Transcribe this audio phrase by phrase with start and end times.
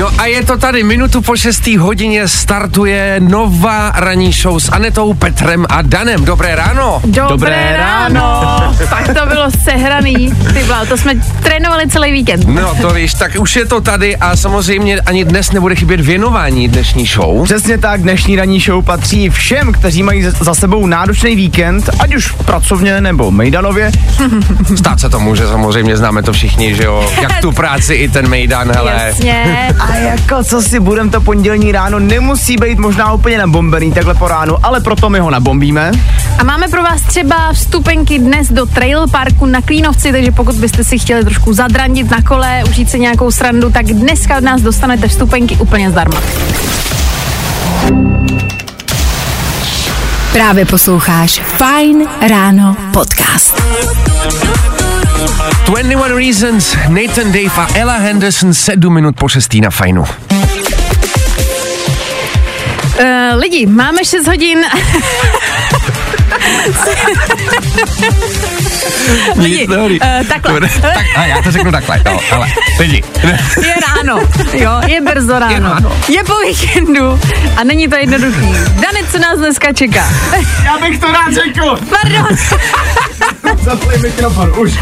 [0.00, 1.66] No a je to tady, minutu po 6.
[1.66, 6.24] hodině startuje nová ranní show s Anetou, Petrem a Danem.
[6.24, 7.00] Dobré ráno.
[7.04, 8.74] Dobré, Dobré ráno.
[8.90, 10.34] tak to bylo sehraný.
[10.54, 12.48] Ty bláho, to jsme trénovali celý víkend.
[12.48, 16.68] No to víš, tak už je to tady a samozřejmě ani dnes nebude chybět věnování
[16.68, 17.44] dnešní show.
[17.44, 22.30] Přesně tak, dnešní ranní show patří všem, kteří mají za sebou náročný víkend, ať už
[22.30, 23.92] pracovně nebo mejdanově.
[24.76, 28.28] Stát se to může, samozřejmě známe to všichni, že jo, jak tu práci i ten
[28.28, 28.92] mejdan, hele.
[29.06, 29.74] Jasně.
[29.90, 34.28] A jako co si budem to pondělní ráno, nemusí být možná úplně nabombený takhle po
[34.28, 35.90] ránu, ale proto my ho nabombíme.
[36.38, 40.84] A máme pro vás třeba vstupenky dnes do Trail Parku na Klínovci, takže pokud byste
[40.84, 45.08] si chtěli trošku zadrandit na kole, užít si nějakou srandu, tak dneska od nás dostanete
[45.08, 46.20] vstupenky úplně zdarma.
[50.32, 53.62] Právě posloucháš Fajn ráno podcast.
[55.66, 59.60] 21 Reasons, Nathan Dave a Ella Henderson 7 minut po 6.
[59.60, 60.00] na fajnu.
[60.00, 60.06] Uh,
[63.36, 64.58] lidi, máme 6 hodin.
[69.36, 69.74] lidi, uh,
[70.28, 70.52] takhle.
[70.52, 73.02] Dobre, tak, a já to řeknu takhle, jo, ale lidi.
[73.66, 74.20] Je ráno,
[74.52, 75.54] jo, je brzo ráno.
[75.54, 75.92] Je ráno.
[76.08, 77.20] Je po víkendu
[77.56, 78.52] a není to jednoduchý.
[78.68, 80.08] Dane, co nás dneska čeká?
[80.64, 81.78] Já bych to rád řekl.
[81.90, 82.36] Pardon.
[83.62, 84.74] Zaplej mikrofon, už.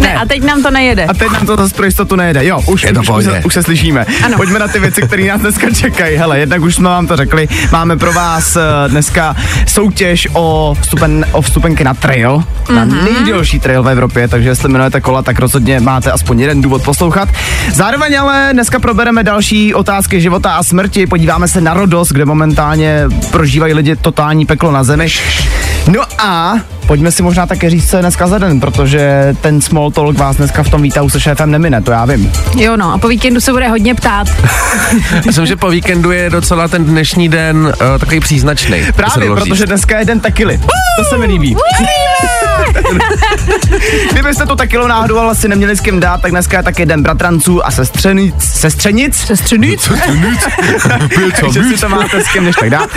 [0.00, 1.04] Ne, a teď nám to nejede.
[1.04, 2.44] A teď nám to zase pro jistotu nejede.
[2.46, 4.06] Jo, už, Je to už, už, se, už se slyšíme.
[4.24, 4.36] Ano.
[4.36, 6.16] Pojďme na ty věci, které nás dneska čekají.
[6.16, 7.48] Hele, jednak už jsme vám to řekli.
[7.72, 12.44] Máme pro vás eh, dneska soutěž o, vstupen, o vstupenky na trail.
[12.74, 13.04] Na Mhm.
[13.04, 17.28] nejdelší trail v Evropě, takže jestli jmenujete kola, tak rozhodně máte aspoň jeden důvod poslouchat.
[17.72, 21.06] Zároveň ale dneska probereme další otázky života a smrti.
[21.06, 25.06] Podíváme se na Rodos, kde momentálně prožívají lidi totální peklo na zemi.
[25.88, 26.54] No a
[26.86, 30.36] pojďme si možná také říct, co je dneska za den, protože ten small talk vás
[30.36, 32.32] dneska v tom výtahu se šéfem nemine, to já vím.
[32.56, 34.28] Jo no, a po víkendu se bude hodně ptát.
[35.26, 38.82] Myslím, že po víkendu je docela ten dnešní den uh, takový příznačný.
[38.96, 40.60] Právě, protože dneska je den takily.
[40.98, 41.56] To se mi líbí.
[44.12, 47.02] Kdybyste to takilo náhodou ale si neměli s kým dát, tak dneska je taky den
[47.02, 48.34] bratranců a sestřenic.
[48.38, 49.16] Sestřenic?
[49.16, 49.88] Sestřenic?
[51.40, 52.90] Takže si to máte s kým než tak dát.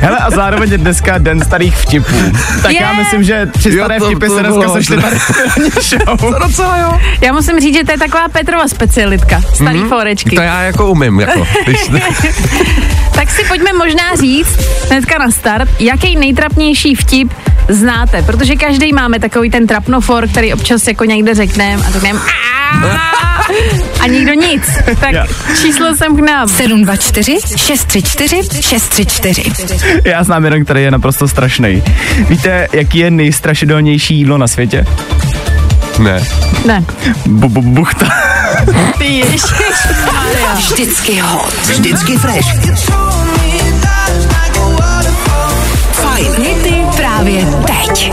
[0.00, 2.32] Hele, a zároveň je dneska den starých vtipů.
[2.62, 2.96] Tak já Je.
[2.98, 5.16] myslím, že tři Jo, staré to- vtipy to se dneska sešly tady
[5.82, 6.34] show.
[6.42, 6.98] Docela jo.
[7.20, 9.42] Já musím říct, že to je taková Petrova specialitka.
[9.54, 9.88] Starý mm-hmm.
[9.88, 10.36] forečky.
[10.36, 11.46] To já jako umím, jako.
[13.14, 14.58] Tak si pojďme možná říct
[14.90, 17.32] hnedka na start, jaký nejtrapnější vtip
[17.68, 22.20] znáte, protože každý máme takový ten trapnofor, který občas jako někde řekneme a řekneme
[24.00, 24.62] a nikdo nic.
[25.00, 25.26] Tak Já.
[25.62, 26.48] číslo jsem k nám.
[26.48, 29.52] 724 634 634.
[30.04, 31.82] Já znám jeden, který je naprosto strašný.
[32.28, 34.84] Víte, jaký je nejstrašidelnější jídlo na světě?
[35.98, 36.22] ne.
[36.66, 36.84] Ne.
[37.26, 38.06] Bu- bu- Buchta.
[38.98, 40.54] Ty ježišmarja.
[40.56, 41.54] Vždycky hot.
[41.66, 42.48] Vždycky fresh.
[45.92, 46.26] Fajn.
[46.38, 48.12] Hity právě teď.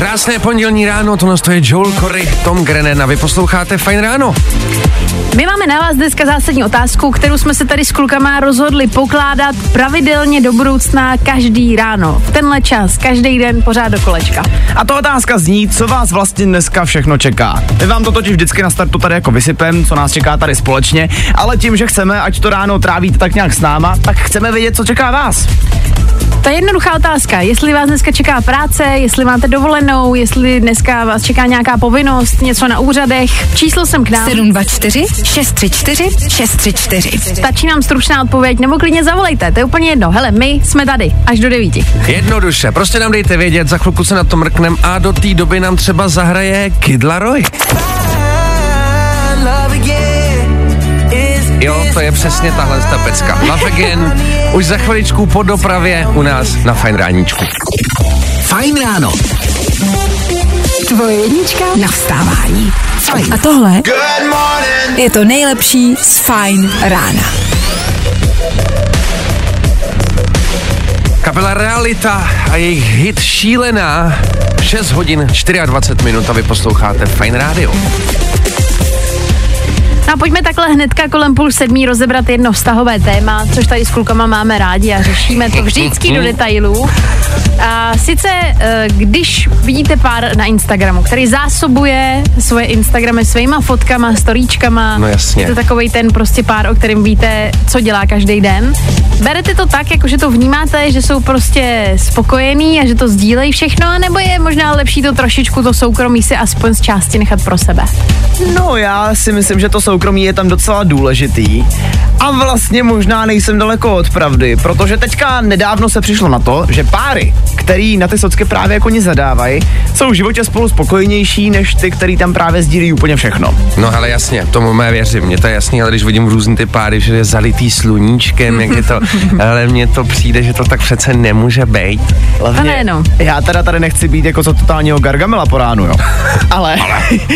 [0.00, 4.34] Krásné pondělní ráno, tohle to je Joel Corey, Tom Grennan a vy posloucháte Fajn ráno.
[5.36, 9.56] My máme na vás dneska zásadní otázku, kterou jsme se tady s klukama rozhodli pokládat
[9.72, 12.22] pravidelně do budoucna každý ráno.
[12.24, 14.42] V tenhle čas, každý den, pořád do kolečka.
[14.76, 17.62] A to otázka zní, co vás vlastně dneska všechno čeká.
[17.80, 21.08] My vám to totiž vždycky na startu tady jako vysypem, co nás čeká tady společně,
[21.34, 24.76] ale tím, že chceme, ať to ráno trávíte tak nějak s náma, tak chceme vědět,
[24.76, 25.48] co čeká vás.
[26.42, 31.46] Ta jednoduchá otázka, jestli vás dneska čeká práce, jestli máte dovolenou, jestli dneska vás čeká
[31.46, 33.56] nějaká povinnost, něco na úřadech.
[33.56, 34.28] Číslo jsem k nám.
[34.28, 37.18] 724 634 634.
[37.34, 40.10] Stačí nám stručná odpověď, nebo klidně zavolejte, to je úplně jedno.
[40.10, 41.84] Hele, my jsme tady až do devíti.
[42.06, 45.60] Jednoduše, prostě nám dejte vědět, za chvilku se na to mrknem a do té doby
[45.60, 47.44] nám třeba zahraje Kid Laroi.
[51.60, 53.38] Jo, to je přesně tahle ta pecka.
[53.42, 54.22] Love Again,
[54.52, 57.44] už za chviličku po dopravě u nás na Fajn ráníčku.
[58.42, 59.12] Fajn ráno.
[60.88, 62.72] Tvoje jednička na vstávání.
[63.32, 63.82] A tohle
[64.96, 67.22] je to nejlepší z Fajn rána.
[71.20, 74.18] Kapela Realita a jejich hit Šílená
[74.62, 75.26] 6 hodin
[75.66, 77.72] 24 minut a vy posloucháte Fajn rádio.
[80.06, 83.90] No a pojďme takhle hnedka kolem půl sedmí rozebrat jedno vztahové téma, což tady s
[83.90, 86.88] klukama máme rádi a řešíme to vždycky do detailů.
[87.62, 88.28] A sice,
[88.60, 95.42] eh, když vidíte pár na Instagramu, který zásobuje svoje Instagramy svýma fotkama, storíčkama, No jasně.
[95.42, 98.72] je to takový ten prostě pár, o kterém víte, co dělá každý den.
[99.22, 103.52] Berete to tak, jako že to vnímáte, že jsou prostě spokojení a že to sdílejí
[103.52, 107.58] všechno, nebo je možná lepší to trošičku to soukromí si aspoň z části nechat pro
[107.58, 107.82] sebe?
[108.54, 111.64] No, já si myslím, že to soukromí je tam docela důležitý.
[112.20, 116.84] A vlastně možná nejsem daleko od pravdy, protože teďka nedávno se přišlo na to, že
[116.84, 119.60] páry, který na ty socky právě jako nic zadávají,
[119.94, 123.54] jsou v životě spolu spokojenější než ty, který tam právě sdílí úplně všechno.
[123.76, 126.66] No ale jasně, tomu mé věřím, mně to je jasný, ale když vidím různý ty
[126.66, 129.00] páry, že je zalitý sluníčkem, jak je to,
[129.50, 132.14] ale mně to přijde, že to tak přece nemůže být.
[132.40, 133.02] Hlavně, no.
[133.18, 135.94] Já teda tady nechci být jako za totálního gargamela po ránu, jo.
[136.50, 136.76] Ale,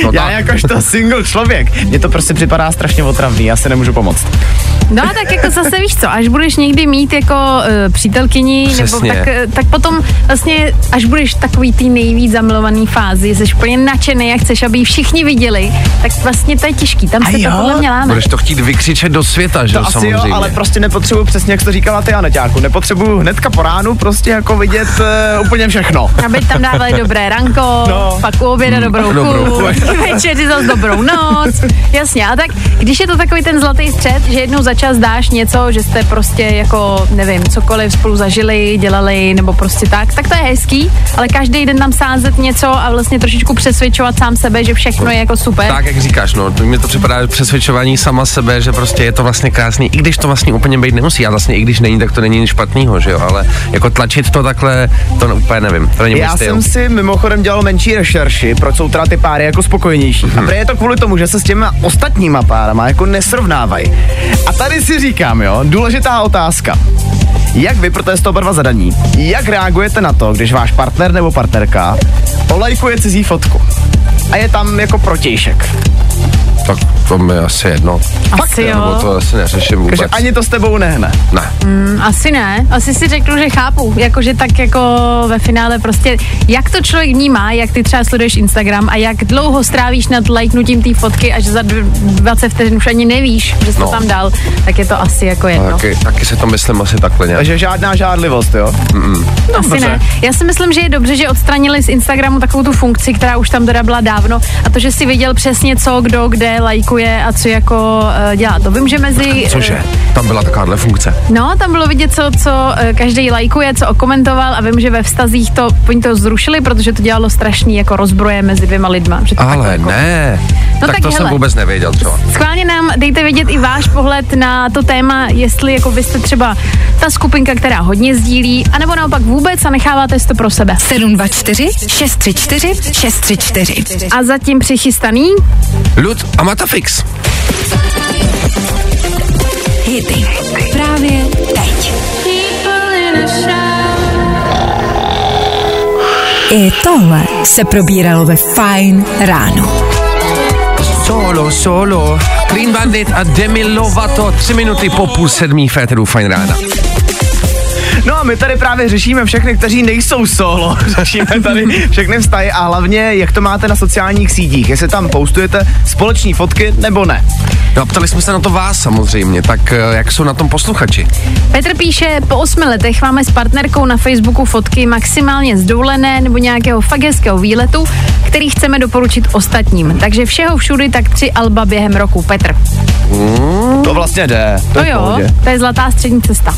[0.03, 4.27] to já jakožto single člověk, mně to prostě připadá strašně otravný, já se nemůžu pomoct.
[4.91, 9.01] No a tak jako zase víš co, až budeš někdy mít jako uh, přítelkyni, nebo
[9.01, 14.29] tak, eh, tak potom vlastně, až budeš takový tý nejvíc zamilovaný fázi, jsi úplně nadšený,
[14.29, 17.51] jak chceš, aby ji všichni viděli, tak vlastně to je těžký, tam A se jo?
[17.51, 18.07] to podle mě láme.
[18.07, 20.29] Budeš to chtít vykřičet do světa, že To jo, asi samozřejmě.
[20.29, 23.95] jo, ale prostě nepotřebuju přesně, jak jsi to říkala ty, Aneťáku, nepotřebuju hnedka po ránu
[23.95, 24.89] prostě jako vidět
[25.41, 26.11] uh, úplně všechno.
[26.27, 27.87] Aby tam dávali dobré ranko, No.
[27.89, 28.19] no.
[28.21, 29.77] pak u oběda dobrou dobrou chuť,
[30.13, 31.55] večeři zase dobrou noc.
[31.93, 35.31] Jasně, a tak když je to takový ten zlatý střed, že jednou za čas dáš
[35.31, 40.35] něco, že jste prostě jako, nevím, cokoliv spolu zažili, dělali, nebo prostě tak, tak to
[40.35, 44.75] je hezký, ale každý den tam sázet něco a vlastně trošičku přesvědčovat sám sebe, že
[44.75, 45.67] všechno je jako super.
[45.69, 49.51] Tak, jak říkáš, no, mně to připadá přesvědčování sama sebe, že prostě je to vlastně
[49.51, 52.21] krásný, i když to vlastně úplně být nemusí, a vlastně i když není, tak to
[52.21, 54.89] není nic špatného, že jo, ale jako tlačit to takhle,
[55.21, 56.47] to no, úplně nevím, to není Já styl.
[56.47, 60.27] jsem si mimochodem dělal menší rešerši, proč jsou teda ty páry jako spokojenější.
[60.39, 61.75] A prý je to kvůli tomu, že se s těma
[62.25, 63.93] ostatníma párama jako nesrovnávají.
[64.47, 66.79] A tady si říkám, jo, důležitá otázka.
[67.55, 71.99] Jak vy, protože jste oba zadaní, jak reagujete na to, když váš partner nebo partnerka
[72.51, 73.61] olajkuje cizí fotku?
[74.33, 75.69] A je tam jako protějšek.
[76.67, 76.79] Tak
[77.09, 78.01] to mi asi jedno.
[78.43, 78.99] Asi Nebo jo.
[79.01, 80.01] to asi neřeším vůbec.
[80.01, 81.13] Takže ani to s tebou nehne.
[81.33, 81.43] Ne.
[82.03, 84.81] Asi ne, asi si řeknu, že chápu, jakože tak jako
[85.29, 86.17] ve finále prostě,
[86.49, 90.83] jak to člověk vnímá, jak ty třeba sleduješ Instagram a jak dlouho strávíš nad lajknutím
[90.83, 93.87] té fotky a že za dv- 20 vteřin už ani nevíš, že jsi No.
[93.87, 94.31] to tam dal,
[94.65, 95.71] tak je to asi jako jedno.
[95.71, 97.39] Taky, taky si to myslím asi takhle nějak.
[97.39, 98.73] Takže žádná žádlivost, jo?
[99.59, 99.89] Asi dobře.
[99.89, 100.01] ne.
[100.23, 103.51] Já si myslím, že je dobře, že odstranili z Instagramu takovou tu funkci, která už
[103.51, 107.33] tam teda byla dávno a to, že si viděl přesně co, kdo, kde lajkuje a
[107.33, 108.01] co jako
[108.31, 108.59] uh, dělá.
[108.59, 109.47] To vím, že mezi...
[109.49, 109.75] Cože?
[109.85, 111.15] eh, Tam byla takováhle funkce.
[111.31, 115.03] No, tam bylo vidět, co, co eh, každý lajkuje, co okomentoval a vím, že ve
[115.03, 119.21] vztazích to, oni to zrušili, protože to dělalo strašný jako rozbroje mezi dvěma lidma.
[119.25, 119.89] Že to Ale jako...
[119.91, 120.41] ne.
[120.75, 121.31] No tak, tak to jsem hele.
[121.31, 122.19] vůbec nevěděl třeba.
[122.33, 126.57] Schválně nám dejte vědět i váš pohled na to téma, jestli jako vy jste třeba
[127.01, 130.77] ta skupinka, která hodně sdílí, anebo naopak vůbec a necháváte si to pro sebe.
[130.79, 134.09] 724 634 634.
[134.09, 135.29] A zatím přichystaný
[135.97, 137.05] Lud a Matafix.
[139.85, 140.27] Hity.
[140.73, 141.93] Právě teď.
[146.51, 149.83] I tohle se probíralo ve Fine ráno.
[151.05, 152.19] Solo, solo.
[152.49, 154.33] Clean Bandit a Demi Lovato.
[154.33, 156.57] Tři minuty po půl sedmí Féteru Fajn rána.
[158.05, 160.77] No a my tady právě řešíme všechny, kteří nejsou solo.
[160.87, 164.69] Řešíme tady všechny vztahy a hlavně, jak to máte na sociálních sítích.
[164.69, 167.25] Jestli tam postujete společní fotky nebo ne.
[167.77, 170.49] No a ptali jsme se na to vás samozřejmě, tak eh, jak jsou na tom
[170.49, 171.07] posluchači?
[171.53, 176.39] Petr píše, po osmi letech máme s partnerkou na Facebooku fotky maximálně z dovolené nebo
[176.39, 177.85] nějakého fakt hezkého výletu,
[178.35, 179.99] který chceme doporučit ostatním.
[180.01, 182.23] Takže všeho všudy tak tři alba během roku.
[182.23, 182.57] Petr.
[183.85, 184.57] To vlastně jde.
[184.73, 185.35] To, To jo, pohodě.
[185.45, 186.55] to je zlatá střední cesta.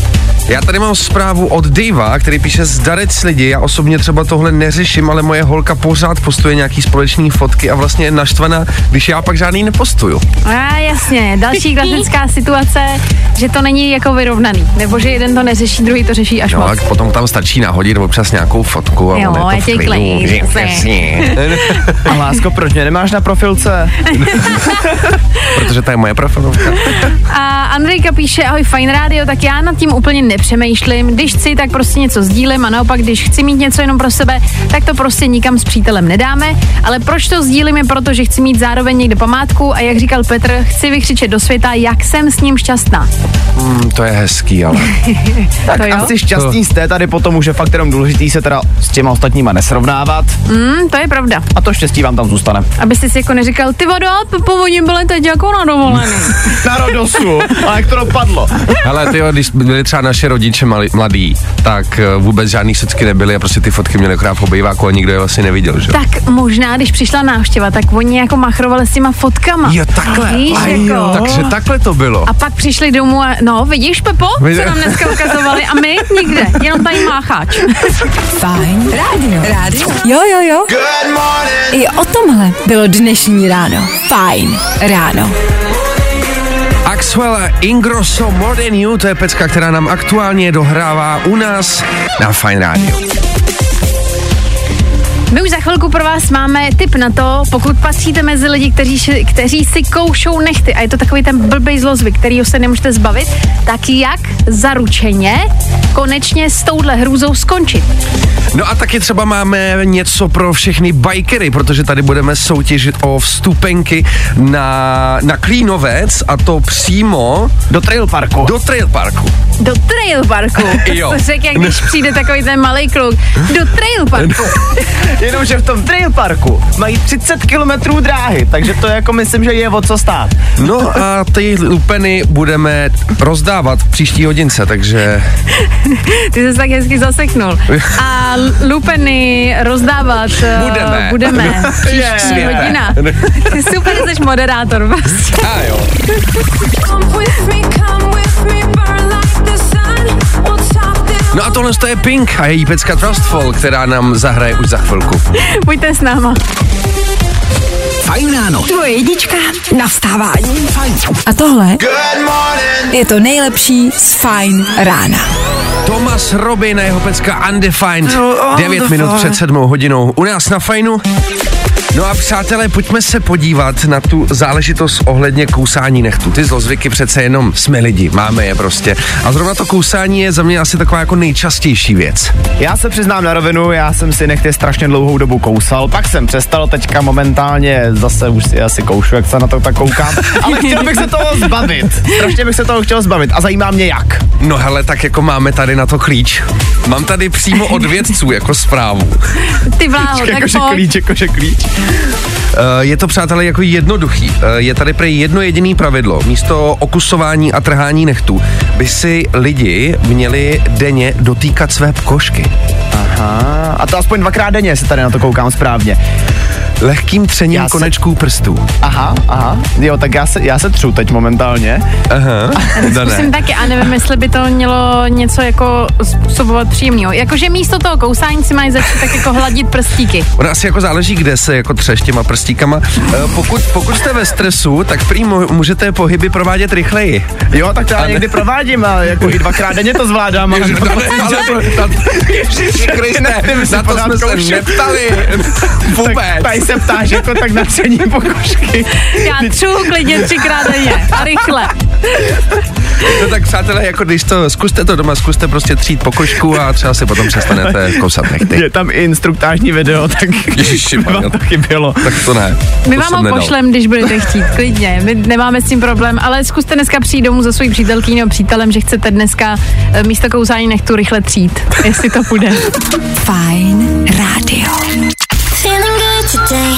[0.48, 3.48] Já tady mám zprávu od Davea, který píše zdarec lidi.
[3.48, 8.04] Já osobně třeba tohle neřeším, ale moje holka pořád postuje nějaký společný fotky a vlastně
[8.04, 10.20] je naštvaná, když já pak žádný nepostuju.
[10.44, 12.80] A jasně, další klasická situace,
[13.38, 16.60] že to není jako vyrovnaný, nebo že jeden to neřeší, druhý to řeší až No,
[16.60, 16.80] moc.
[16.80, 19.84] potom tam stačí nahodit občas nějakou fotku a Jo, ono je je to v tě
[19.84, 20.48] klidu.
[20.60, 21.36] Jasně.
[22.10, 23.90] A lásko, proč mě nemáš na profilce?
[25.58, 26.70] Protože to je moje profilovka.
[27.30, 31.06] A Andrejka píše, ahoj fajn rádio, tak já nad tím úplně nepřemýšlím.
[31.06, 34.40] Když chci, tak prostě něco sdílím a naopak, když chci mít něco jenom pro sebe,
[34.70, 36.46] tak to prostě nikam s přítelem nedáme.
[36.84, 40.24] Ale proč to sdílím je proto, že chci mít zároveň někde památku a jak říkal
[40.24, 43.08] Petr, chci vykřičet do světa, jak jsem s ním šťastná.
[43.58, 44.76] Hmm, to je hezký, ale.
[45.76, 45.96] to jo?
[45.96, 49.52] Asi šťastný jste, tady potom už je fakt jenom důležitý se teda s těma ostatníma
[49.52, 50.24] nesrovnávat.
[50.48, 51.42] Mm, to je pravda.
[51.54, 52.64] A to štěstí vám tam zůstane.
[52.78, 56.12] Abyste si jako neříkal, ty vodo, Pepo, oni byli teď jako na dovolený.
[56.66, 57.40] Na Rodosu.
[57.66, 58.46] A jak to dopadlo?
[58.88, 63.34] Ale ty, když byli třeba naše rodiče mali, mladí, tak eh, vůbec žádný secky nebyly
[63.34, 65.92] a prostě ty fotky měly akorát v obejváku a nikdo je vlastně neviděl, že?
[65.92, 69.68] tak možná, když přišla návštěva, tak oni jako machrovali s těma fotkama.
[69.72, 70.32] Jo, takhle.
[70.36, 70.94] Víš, Aj, jako.
[70.94, 71.10] jo.
[71.18, 72.28] Takže takhle to bylo.
[72.28, 75.96] A pak přišli domů a no, vidíš Pepo, Vidě- co nám dneska ukazovali a my
[76.20, 77.56] nikde, jenom tady mácháč.
[78.38, 79.42] Fajn rádio.
[79.48, 79.88] Rádio.
[80.04, 80.64] Jo, jo, jo.
[81.72, 83.88] I o tomhle bylo dnešní ráno.
[84.08, 85.32] Fajn ráno.
[86.84, 91.84] Axwell Ingrosso More Than You, to je pecka, která nám aktuálně dohrává u nás
[92.20, 93.05] na Fine Radio.
[95.32, 98.98] My už za chvilku pro vás máme tip na to, pokud patříte mezi lidi, kteří,
[98.98, 102.92] si- kteří si koušou nechty a je to takový ten blbej zlozvyk, kterýho se nemůžete
[102.92, 103.28] zbavit,
[103.64, 105.38] tak jak zaručeně
[105.92, 107.84] konečně s touhle hrůzou skončit.
[108.54, 114.04] No a taky třeba máme něco pro všechny bikery, protože tady budeme soutěžit o vstupenky
[114.36, 118.44] na, na Klínovec a to přímo Do trail parku.
[118.48, 119.30] do trail parku.
[119.60, 120.62] Do trail parku.
[120.92, 121.12] Jo.
[121.12, 123.14] To řekl, jak když přijde takový ten malý kluk.
[123.36, 124.42] Do trail parku.
[125.20, 129.68] Jenomže v tom trail parku mají 30 kilometrů dráhy, takže to jako myslím, že je
[129.68, 130.30] o co stát.
[130.58, 132.88] No a ty lupeny budeme
[133.20, 135.22] rozdávat v příští hodince, takže
[136.32, 137.58] Ty jsi tak hezky zaseknul.
[138.02, 138.34] A
[138.68, 141.06] lupeny rozdávat eh, Budeme.
[141.10, 141.62] budeme.
[141.86, 142.54] Příští Světe.
[142.56, 142.94] hodina.
[143.52, 144.88] Ty super jsi moderátor.
[144.88, 145.46] Prostě.
[145.46, 145.86] a jo.
[151.36, 154.78] No a tohle to je Pink a její pecka Trustful, která nám zahraje už za
[154.78, 155.20] chvilku.
[155.64, 156.34] Buďte s náma.
[158.02, 158.62] Fajn ráno.
[158.62, 159.36] Tvoje jednička
[159.76, 160.66] na vstávání.
[160.66, 160.94] Fajn.
[161.26, 161.76] A tohle
[162.90, 165.18] je to nejlepší z Fajn rána.
[165.86, 168.18] Thomas Robin a jeho pecka Undefined.
[168.56, 170.12] 9 minut před sedmou hodinou.
[170.16, 171.00] U nás na fajnu.
[171.94, 176.30] No a přátelé, pojďme se podívat na tu záležitost ohledně kousání nechtu.
[176.30, 178.96] Ty zlozvyky přece jenom jsme lidi, máme je prostě.
[179.24, 182.30] A zrovna to kousání je za mě asi taková jako nejčastější věc.
[182.58, 186.26] Já se přiznám na rovinu, já jsem si nechty strašně dlouhou dobu kousal, pak jsem
[186.26, 190.58] přestal, teďka momentálně zase už si asi koušu, jak se na to tak koukám, ale
[190.58, 191.86] chtěl bych se toho zbavit.
[192.16, 194.24] Strašně bych se toho chtěl zbavit a zajímá mě jak.
[194.40, 196.42] No hele, tak jako máme tady na to klíč.
[196.86, 199.12] Mám tady přímo od vědců jako zprávu.
[199.78, 200.72] Ty vláho, tak Jakože pojď.
[200.74, 201.58] klíč, jakože klíč.
[201.86, 204.30] Uh, je to, přátelé, jako jednoduchý.
[204.30, 206.20] Uh, je tady prej jedno jediné pravidlo.
[206.26, 208.42] Místo okusování a trhání nechtů
[208.76, 212.50] by si lidi měli denně dotýkat své košky.
[212.92, 215.98] Aha, a to aspoň dvakrát denně, jestli tady na to koukám správně.
[216.80, 218.66] Lehkým třením Já se- konečků prstů.
[218.82, 221.80] Aha, aha, jo, tak já se, já se třu teď momentálně.
[222.10, 222.50] Aha.
[223.06, 227.12] Zkusím taky a nevím, jestli by to mělo něco jako způsobovat příjemného.
[227.12, 230.24] Jakože místo toho kousání si mají začít tak jako hladit prstíky.
[230.36, 232.76] Ono asi jako záleží, kde se jako třeš těma prstíkama.
[232.76, 237.26] Uh, pokud, pokud jste ve stresu, tak prý můžete pohyby provádět rychleji.
[237.52, 240.54] Jo, tak to já někdy provádím a jako i dvakrát denně to zvládám.
[240.54, 241.44] ale- Ježiš, Dané, ale
[241.76, 241.88] to, na,
[242.28, 245.08] Ježiši Kriste, na to jsme se neptali.
[245.60, 246.42] tak Vůbec.
[246.42, 248.84] tady se ptáš jako tak na tření pokožky.
[249.18, 251.68] Já třu klidně třikrát denně a rychle.
[253.22, 256.94] No tak přátelé, jako když to, zkuste to doma, zkuste prostě třít pokožku a třeba
[256.94, 258.60] si potom přestanete kousat nechty.
[258.60, 261.92] Je tam i instruktážní video, tak Ježiši, vám to chybělo.
[262.04, 262.56] Tak to ne.
[262.88, 263.38] My to vám ho nedal.
[263.38, 265.00] pošlem, když budete chtít, klidně.
[265.04, 268.72] My nemáme s tím problém, ale zkuste dneska přijít domů za svojí přítelkyní nebo přítelem,
[268.72, 269.56] že chcete dneska
[269.92, 272.50] eh, místo kousání nechtu rychle třít, jestli to půjde.
[273.14, 273.85] Fajn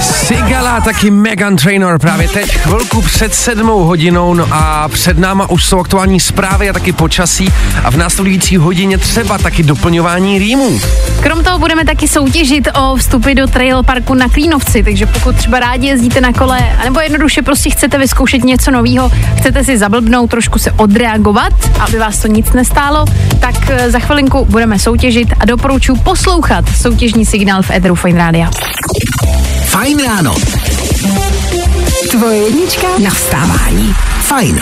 [0.00, 5.64] Sigala, taky Megan Trainor právě teď, chvilku před sedmou hodinou, no a před náma už
[5.64, 7.48] jsou aktuální zprávy a taky počasí
[7.84, 10.80] a v následující hodině třeba taky doplňování rýmů.
[11.20, 15.60] Krom toho budeme taky soutěžit o vstupy do trail parku na Klínovci, takže pokud třeba
[15.60, 20.58] rádi jezdíte na kole, anebo jednoduše prostě chcete vyzkoušet něco nového, chcete si zablbnout, trošku
[20.58, 23.04] se odreagovat, aby vás to nic nestálo,
[23.40, 28.50] tak eh, za chvilinku budeme soutěžit a doporučuji poslouchat soutěžní signál v Edru Fine Rádia.
[29.70, 30.34] Fajn ráno.
[32.10, 33.94] Tvoje jednička na vstávání.
[34.20, 34.60] Fajn.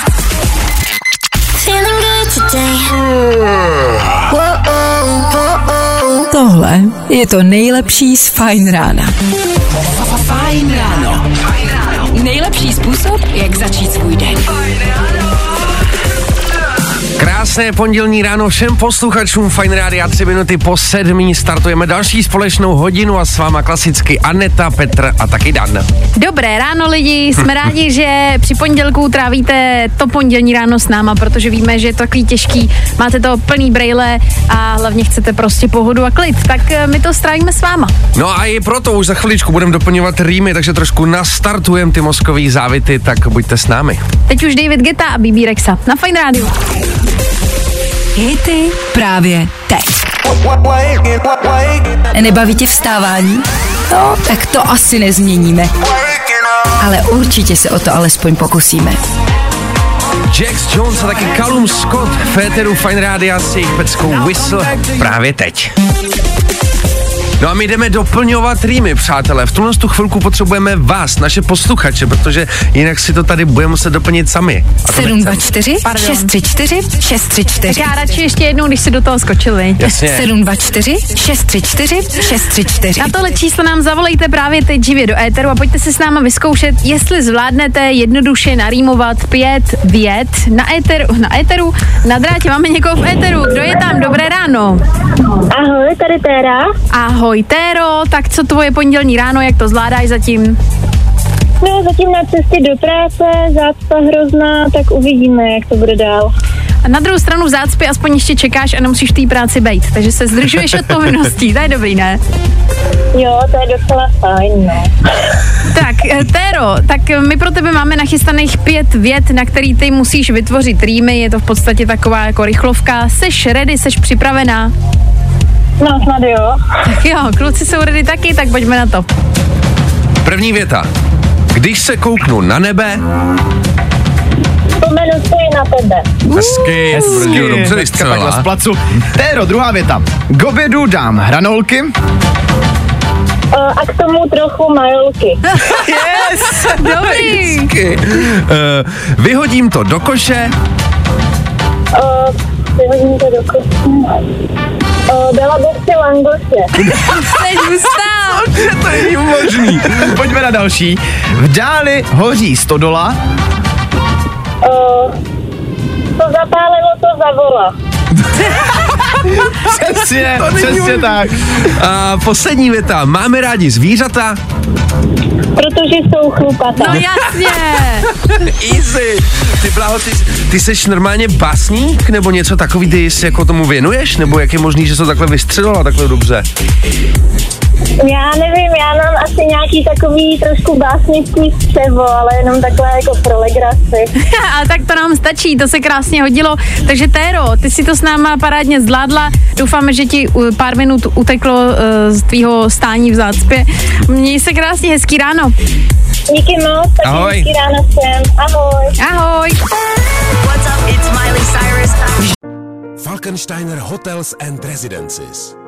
[6.33, 9.15] Tohle je to nejlepší z Fajn rána.
[10.27, 11.31] Fajn ráno.
[12.23, 14.39] Nejlepší způsob, jak začít svůj den.
[17.19, 21.35] Krásné pondělní ráno všem posluchačům Fine Rádia 3 minuty po sedmí.
[21.35, 25.87] Startujeme další společnou hodinu a s váma klasicky Aneta, Petr a taky Dan.
[26.17, 31.51] Dobré ráno lidi, jsme rádi, že při pondělku trávíte to pondělní ráno s náma, protože
[31.51, 36.05] víme, že je to takový těžký, máte to plný brejle a hlavně chcete prostě pohodu
[36.05, 37.87] a klid, tak eh, my to strávíme s váma.
[38.17, 42.51] No a i proto už za chviličku budeme doplňovat rýmy, takže trošku nastartujeme ty mozkový
[42.51, 44.01] závity, tak buďte s námi.
[44.29, 47.08] Teď už David Geta a BB Rexa na Fine Radio.
[48.15, 49.85] Hity právě teď.
[52.21, 53.43] Nebaví tě vstávání?
[53.93, 55.69] No, tak to asi nezměníme.
[56.85, 58.93] Ale určitě se o to alespoň pokusíme.
[60.41, 65.73] Jax Jones a taky Callum Scott Féteru Fine Rádia s jejich peckou Whistle právě teď.
[67.41, 69.47] No a my jdeme doplňovat rýmy, přátelé.
[69.47, 73.91] V tuhle tu chvilku potřebujeme vás, naše posluchače, protože jinak si to tady budeme muset
[73.91, 74.65] doplnit sami.
[74.89, 75.23] A to nechcem.
[75.23, 76.07] 724 Pardon.
[76.07, 79.81] 634 634 Já radši ještě jednou, když si do toho skočil, viď?
[79.81, 80.09] Jasně.
[80.09, 85.79] 724 634 634 Na tohle číslo nám zavolejte právě teď živě do éteru a pojďte
[85.79, 91.75] si s náma vyzkoušet, jestli zvládnete jednoduše narýmovat pět vět na éteru, na éteru,
[92.09, 92.51] na drátě.
[92.51, 93.43] Máme někoho v éteru.
[93.53, 94.01] Kdo je tam?
[94.01, 94.81] Dobré ráno.
[95.59, 96.65] Ahoj, tady Téra.
[96.91, 98.03] Ahoj, Téro.
[98.11, 100.59] Tak co tvoje pondělní ráno, jak to zvládáš zatím?
[101.63, 106.33] No, zatím na cestě do práce, zácpa hrozná, tak uvidíme, jak to bude dál.
[106.85, 109.83] A na druhou stranu v zácpě aspoň ještě čekáš a nemusíš v té práci být,
[109.95, 111.55] takže se zdržuješ od povinností.
[111.55, 112.19] To je dobrý, ne?
[113.19, 114.83] Jo, to je docela fajn, no.
[115.75, 119.91] Tak, eh, Téro, tak eh, my pro tebe máme nachystaných pět vět, na který ty
[119.91, 121.21] musíš vytvořit rýmy.
[121.21, 123.09] Je to v podstatě taková jako rychlovka.
[123.09, 124.73] Seš ready, seš připravená?
[125.81, 126.57] No, snad jo.
[126.85, 129.05] Tak jo, kluci jsou ready taky, tak pojďme na to.
[130.25, 130.83] První věta.
[131.55, 132.99] Když se kouknu na nebe,
[134.69, 135.97] Vzpomenu si na tebe.
[136.35, 138.73] hezky, hezky dobře Hnedka takhle z placu.
[139.17, 140.03] Téro, druhá věta.
[140.37, 141.83] K obědu dám hranolky.
[143.53, 145.39] O, a k tomu trochu majolky.
[145.89, 146.67] Yes!
[146.77, 147.59] Dobrý.
[147.59, 147.97] Hezky.
[147.97, 150.51] Uh, vyhodím to do koše,
[152.03, 152.33] O,
[152.77, 154.88] vyhodím to do kosti.
[155.09, 156.63] Dala bych si langoše.
[157.43, 158.43] Teď vstál.
[158.83, 159.81] to je možný.
[160.17, 160.99] Pojďme na další.
[161.33, 163.15] V dáli hoří stodola.
[164.71, 165.11] O,
[166.19, 167.75] to zapálilo, to zavola.
[169.95, 171.31] Přesně, přesně tak.
[171.83, 173.05] a poslední věta.
[173.05, 174.35] Máme rádi zvířata,
[175.43, 176.85] Protože jsou chlupatá.
[176.89, 177.47] No jasně.
[178.75, 179.17] Easy.
[179.63, 180.11] Ty bláho, ty,
[180.51, 184.59] ty seš normálně básník, nebo něco takový, ty se jako tomu věnuješ, nebo jak je
[184.59, 186.43] možný, že se to takhle vystřelila takhle dobře?
[188.11, 193.41] Já nevím, já mám asi nějaký takový trošku básnický střevo, ale jenom takhle jako pro
[193.41, 194.05] legraci.
[194.61, 196.57] A tak to nám stačí, to se krásně hodilo.
[196.87, 199.31] Takže Téro, ty si to s náma parádně zvládla.
[199.57, 201.75] Doufáme, že ti pár minut uteklo uh,
[202.09, 203.65] z tvýho stání v zácpě.
[204.09, 205.51] Měj se krásně, hezký ráno.
[206.37, 207.35] Díky moc, taky Ahoj.
[207.35, 208.23] hezký ráno všem.
[208.39, 208.87] Ahoj.
[209.11, 209.51] Ahoj.
[213.05, 215.68] Falkensteiner Hotels and Residences.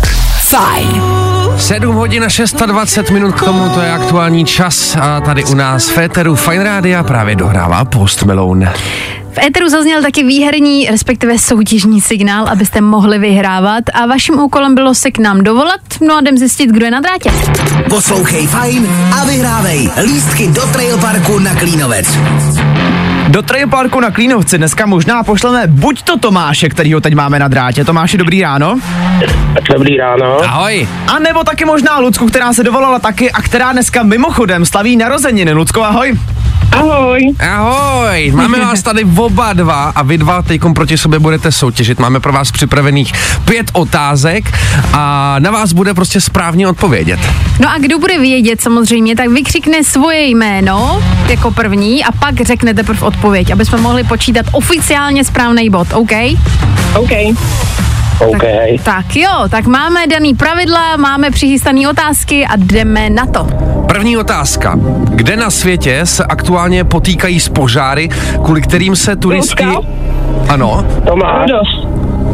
[0.51, 1.01] Fajn.
[1.57, 5.89] 7 hodin a 26 minut k tomu, to je aktuální čas a tady u nás
[5.89, 8.73] v Féteru Fine Rádia právě dohrává Post Malone.
[9.31, 14.95] V éteru zazněl taky výherní, respektive soutěžní signál, abyste mohli vyhrávat a vaším úkolem bylo
[14.95, 17.31] se k nám dovolat, no a jdem zjistit, kdo je na drátě.
[17.89, 18.89] Poslouchej fajn
[19.21, 22.07] a vyhrávej lístky do Trail Parku na Klínovec.
[23.31, 27.47] Do Trail Parku na Klínovci dneska možná pošleme buď to Tomáše, kterýho teď máme na
[27.47, 27.85] drátě.
[27.85, 28.79] Tomáši, dobrý ráno.
[29.73, 30.37] Dobrý ráno.
[30.41, 30.87] Ahoj.
[31.07, 35.51] A nebo taky možná Lucku, která se dovolala taky a která dneska mimochodem slaví narozeniny.
[35.51, 36.19] Lucko, ahoj.
[36.71, 37.21] Ahoj.
[37.39, 41.99] Ahoj, máme vás tady oba dva a vy dva teď proti sobě budete soutěžit.
[41.99, 43.13] Máme pro vás připravených
[43.45, 44.57] pět otázek
[44.93, 47.19] a na vás bude prostě správně odpovědět.
[47.59, 52.73] No a kdo bude vědět samozřejmě, tak vykřikne svoje jméno jako první a pak řekne
[52.73, 56.11] teprve odpověď, aby jsme mohli počítat oficiálně správný bod, OK?
[56.99, 57.11] OK.
[58.27, 58.43] OK.
[58.83, 63.47] Tak jo, tak máme daný pravidla, máme přichystané otázky a jdeme na to.
[63.87, 64.79] První otázka.
[65.09, 68.09] Kde na světě se aktuálně potýkají s požáry,
[68.43, 69.63] kvůli kterým se turisti...
[69.63, 69.81] Rusko?
[70.49, 70.85] Ano.
[71.07, 71.49] Tomáš.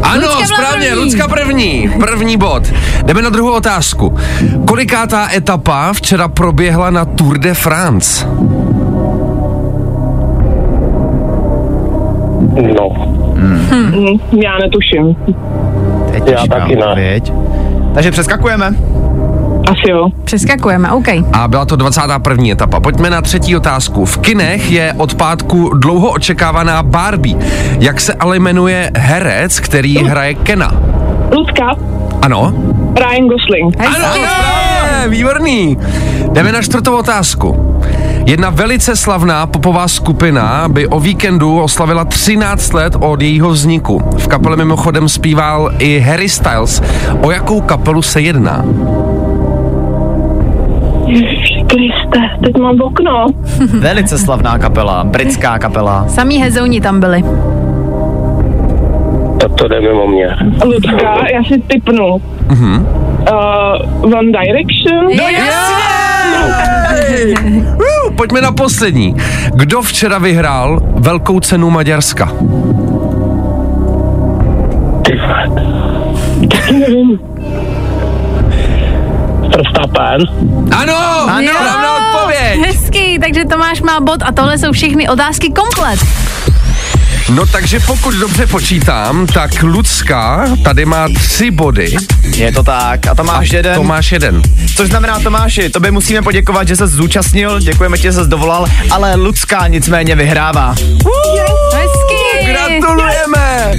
[0.02, 1.04] Ano, Lucka správně, první.
[1.04, 1.90] Lucka první.
[2.00, 2.62] První bod.
[3.04, 4.18] Jdeme na druhou otázku.
[4.66, 8.26] Kolikátá etapa včera proběhla na Tour de France?
[12.76, 15.16] No, Hm, já netuším.
[16.24, 16.84] Teď Já těžká taky ne.
[16.84, 17.32] odpověď.
[17.94, 18.74] Takže přeskakujeme.
[19.70, 20.08] Asi jo.
[20.24, 21.08] Přeskakujeme, OK.
[21.32, 22.44] A byla to 21.
[22.52, 22.80] etapa.
[22.80, 24.04] Pojďme na třetí otázku.
[24.04, 27.36] V kinech je od pátku dlouho očekávaná Barbie.
[27.80, 30.72] Jak se ale jmenuje herec, který hraje Kena?
[31.36, 31.76] Lucka,
[32.22, 32.52] Ano?
[32.96, 33.76] Ryan Gosling.
[33.80, 35.78] Ano, správně, výborný.
[36.32, 37.77] Jdeme na čtvrtou otázku.
[38.28, 44.02] Jedna velice slavná popová skupina by o víkendu oslavila 13 let od jejího vzniku.
[44.18, 46.82] V kapele mimochodem zpíval i Harry Styles.
[47.22, 48.64] O jakou kapelu se jedná?
[51.66, 53.26] Kriste, teď mám okno.
[53.80, 56.04] Velice slavná kapela, britská kapela.
[56.08, 57.24] Samý hezouni tam byli.
[59.40, 60.26] tak to jde mimo mě.
[60.64, 62.22] Lucka, já si typnu.
[62.48, 62.86] Mhm.
[64.02, 65.04] Uh, One Direction.
[65.16, 67.34] No Jej!
[67.34, 69.16] Uh, Pojďme na poslední.
[69.54, 72.32] Kdo včera vyhrál velkou cenu Maďarska?
[76.72, 77.18] Nevím.
[79.56, 80.20] Verstappen.
[80.76, 80.96] Ano,
[81.28, 81.52] ano, Jo,
[81.98, 82.66] odpověď.
[82.66, 86.27] Hezký, takže Tomáš má bod a tohle jsou všechny otázky komplet.
[87.34, 91.94] No takže pokud dobře počítám, tak Lucka tady má tři body.
[92.36, 93.06] Je to tak.
[93.06, 93.74] A Tomáš jeden.
[93.74, 94.42] Tomáš jeden.
[94.76, 99.14] Což znamená Tomáši, tobě musíme poděkovat, že se zúčastnil, děkujeme ti, že se dovolal, ale
[99.14, 100.74] Lucka nicméně vyhrává.
[101.74, 102.46] Hezký.
[102.46, 103.72] Gratulujeme!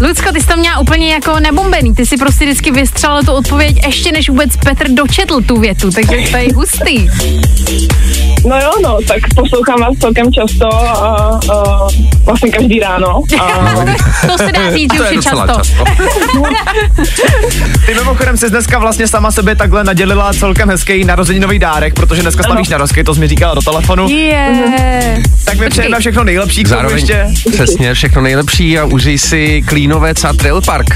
[0.00, 1.94] Lucko, ty jsi to měla úplně jako nebombený.
[1.94, 6.16] Ty si prostě vždycky vystřelil tu odpověď ještě než vůbec Petr dočetl tu větu, takže
[6.30, 7.08] to je hustý.
[8.48, 11.86] No jo, no, tak poslouchám vás celkem často a, a
[12.24, 13.22] vlastně každý ráno.
[13.40, 13.74] A,
[14.26, 15.46] To se dá říct, že už je často.
[15.56, 15.84] často.
[17.86, 22.42] Ty mimochodem jsi dneska vlastně sama sobě takhle nadělila celkem hezký narozeninový dárek, protože dneska
[22.42, 24.08] slavíš narozky, to jsi mi říkala do telefonu.
[24.08, 25.22] Je.
[25.44, 27.26] Tak mi přejeme všechno nejlepší k Zároveň ještě.
[27.52, 30.86] přesně všechno nejlepší a užij si Klínovec a Trail Park.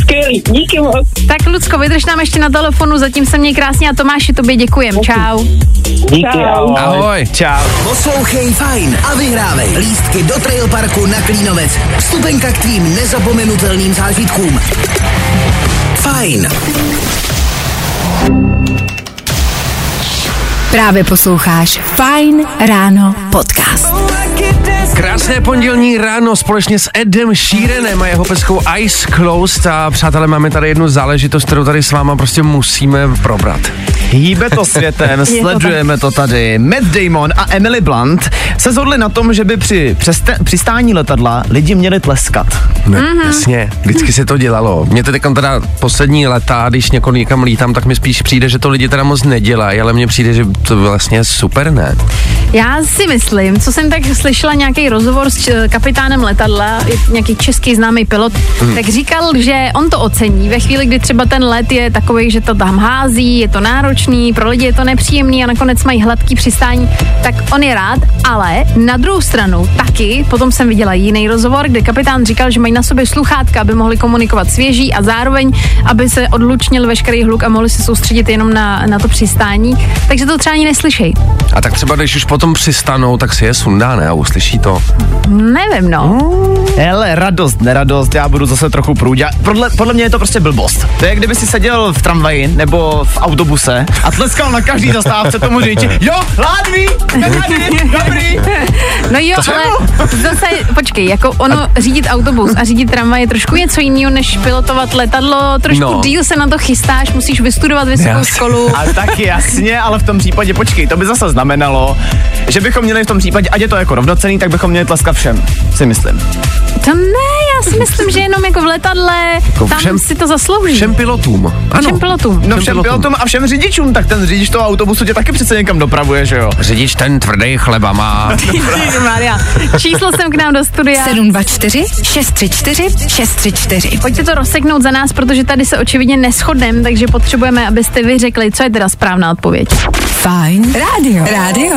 [0.00, 1.08] skvělý, díky moc.
[1.28, 4.94] Tak Lucko, vydrž nám ještě na telefonu, zatím se měj krásně a Tomáši, tobě děkujem.
[5.02, 5.44] Čau.
[6.10, 6.53] Díky, Čau.
[6.54, 6.78] Ahoj.
[6.78, 7.26] Ahoj.
[7.32, 7.64] Čau.
[7.82, 11.70] Poslouchej Fajn a vyhrávej lístky do Trail Parku na Klínovec.
[11.98, 14.60] Vstupenka k tvým nezapomenutelným zážitkům.
[15.94, 16.48] Fajn.
[20.70, 23.94] Právě posloucháš Fine Ráno podcast.
[24.94, 30.50] Krásné pondělní ráno společně s Edem Sheeranem a jeho peskou Ice Closed a přátelé, máme
[30.50, 33.60] tady jednu záležitost, kterou tady s váma prostě musíme probrat.
[34.14, 36.58] Hýbe to světem, sledujeme to tady.
[36.58, 41.44] Matt Damon a Emily Blunt se shodli na tom, že by při přeste- přistání letadla
[41.50, 42.46] lidi měli tleskat.
[42.86, 43.26] Ne, mm-hmm.
[43.26, 44.86] jasně, vždycky se to dělalo.
[44.90, 48.58] Mně to teď teda poslední leta, když někoho někam lítám, tak mi spíš přijde, že
[48.58, 51.96] to lidi teda moc nedělají, ale mně přijde, že to vlastně je super, ne?
[52.52, 57.74] Já si myslím, co jsem tak slyšela nějaký rozhovor s č- kapitánem letadla, nějaký český
[57.76, 58.74] známý pilot, Hmm.
[58.74, 62.40] tak říkal, že on to ocení ve chvíli, kdy třeba ten let je takový, že
[62.40, 63.60] to tam hází, je to
[64.04, 66.88] náročný, pro lidi je to nepříjemný a nakonec mají hladký přistání,
[67.22, 71.80] tak on je rád, ale na druhou stranu taky, potom jsem viděla jiný rozhovor, kde
[71.80, 75.52] kapitán říkal, že mají na sobě sluchátka, aby mohli komunikovat svěží a zároveň,
[75.84, 79.74] aby se odlučnil veškerý hluk a mohli se soustředit jenom na, na to přistání,
[80.08, 81.14] takže to třeba ani neslyšej.
[81.54, 84.08] A tak třeba, když už potom přistanou, tak si je sundá, ne?
[84.08, 84.82] A uslyší to.
[85.28, 86.18] Nevím, no.
[86.76, 89.26] Hele, radost, neradost, já budu zase trochu průdě.
[89.44, 90.86] Podle, podle mě je to prostě blbost.
[90.98, 95.38] To je, kdyby si seděl v tramvaji nebo v autobuse a tleskal na každý zastávce
[95.38, 95.88] tomu řidiči.
[96.00, 96.86] Jo, ládví,
[97.92, 98.38] dobrý.
[99.12, 103.56] No jo, To ale zase, počkej, jako ono řídit autobus a řídit tramvaj je trošku
[103.56, 106.00] něco jiného, než pilotovat letadlo, trošku No.
[106.04, 108.24] díl se na to chystáš, musíš vystudovat vysokou Jasně.
[108.34, 108.76] školu.
[108.76, 111.96] A tak jasně, ale v tom případě, počkej, to by zase znamenalo,
[112.48, 115.16] že bychom měli v tom případě, ať je to jako rovnocený, tak bychom měli tleskat
[115.16, 115.44] všem,
[115.76, 116.18] si myslím.
[116.84, 119.16] To ne, já si myslím, že jenom jako v letadle,
[119.46, 120.74] Jako tam všem- si to zaslouží.
[120.74, 121.46] Všem pilotům.
[121.70, 121.82] Ano.
[121.82, 122.34] Všem pilotům.
[122.34, 122.82] No Všem všem pilotům.
[123.02, 126.36] pilotům a všem řidičům, tak ten řidič toho autobusu tě taky přece někam dopravuje, že
[126.36, 126.50] jo?
[126.60, 128.36] Řidič ten tvrdý chleba má.
[129.04, 129.38] Maria.
[129.78, 131.04] Číslo jsem k nám do studia.
[131.04, 133.98] 724 634 634.
[133.98, 138.52] Pojďte to rozseknout za nás, protože tady se očividně neschodneme, takže potřebujeme, abyste vy řekli,
[138.52, 139.68] co je teda správná odpověď.
[140.06, 141.24] Fajn rádio.
[141.30, 141.76] Rádio.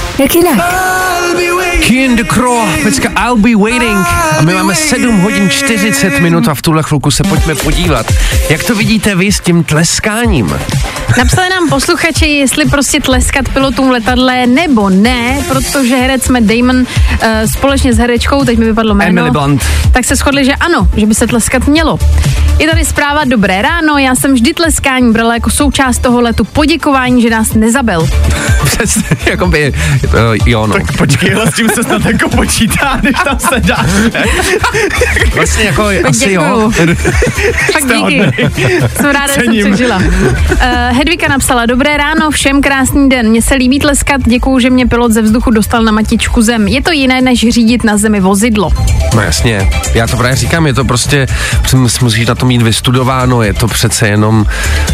[0.21, 0.57] Jak jinak?
[2.15, 4.05] De Croix, pecka I'll be waiting.
[4.37, 8.05] A my máme 7 hodin 40 minut a v tuhle chvilku se pojďme podívat.
[8.49, 10.59] Jak to vidíte vy s tím tleskáním?
[11.17, 16.85] Napsali nám posluchači, jestli prostě tleskat pilotům letadle nebo ne, protože herec Matt Damon uh,
[17.53, 19.63] společně s herečkou, teď mi vypadlo jméno, Emily Blunt.
[19.91, 21.99] tak se shodli, že ano, že by se tleskat mělo.
[22.59, 27.21] Je tady zpráva Dobré ráno, já jsem vždy tleskání brala jako součást toho letu poděkování,
[27.21, 28.07] že nás nezabil.
[28.65, 29.73] Přesně, jakoby,
[30.13, 30.73] uh, jo no.
[30.73, 33.85] Tak počkej, ale s tím se snad jako počítá, než tam se dá.
[35.35, 36.71] Vlastně jako asi jo.
[36.71, 36.95] Děkuju.
[37.73, 38.21] Fakt Jste díky.
[38.95, 39.97] Jsem ráda, že jsem přežila.
[39.97, 43.29] Uh, Hedvika napsala, dobré ráno, všem krásný den.
[43.29, 46.67] Mně se líbí tleskat, děkuju, že mě pilot ze vzduchu dostal na matičku zem.
[46.67, 48.71] Je to jiné, než řídit na zemi vozidlo.
[49.15, 51.27] No jasně, já to právě říkám, je to prostě,
[51.71, 54.45] mus- musíš na to mít vystudováno, je to přece jenom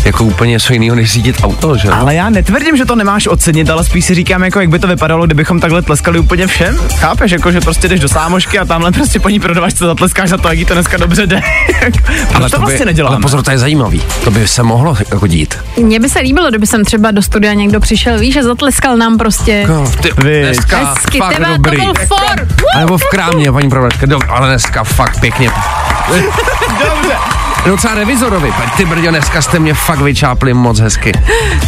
[0.05, 1.89] jako úplně něco jiného, než řídit auto, že?
[1.89, 4.87] Ale já netvrdím, že to nemáš ocenit, ale spíš si říkám, jako jak by to
[4.97, 6.77] vypadalo, kdybychom takhle tleskali úplně všem.
[6.99, 10.37] Chápeš, jako že prostě jdeš do sámošky a tamhle prostě po ní prodavačce zatleskáš za
[10.37, 11.41] to, jak jí to dneska dobře jde.
[12.33, 13.15] Proč to by, vlastně neděláme?
[13.15, 14.01] Ale pozor, to je zajímavý.
[14.23, 15.57] To by se mohlo jako dít.
[15.77, 19.17] Mně by se líbilo, kdyby sem třeba do studia někdo přišel, víš, a zatleskal nám
[19.17, 19.65] prostě.
[19.67, 20.41] No, ty, Vy.
[20.41, 21.77] dneska Hezky, fakt tebe, dobrý.
[21.77, 22.47] to byl for.
[22.75, 25.49] A nebo v krámě, paní prodavačka, ale dneska fakt pěkně.
[26.69, 27.36] Dobře.
[27.65, 31.11] Docela revizorovi, ty brďo, dneska jste mě fakt vyčápli moc hezky.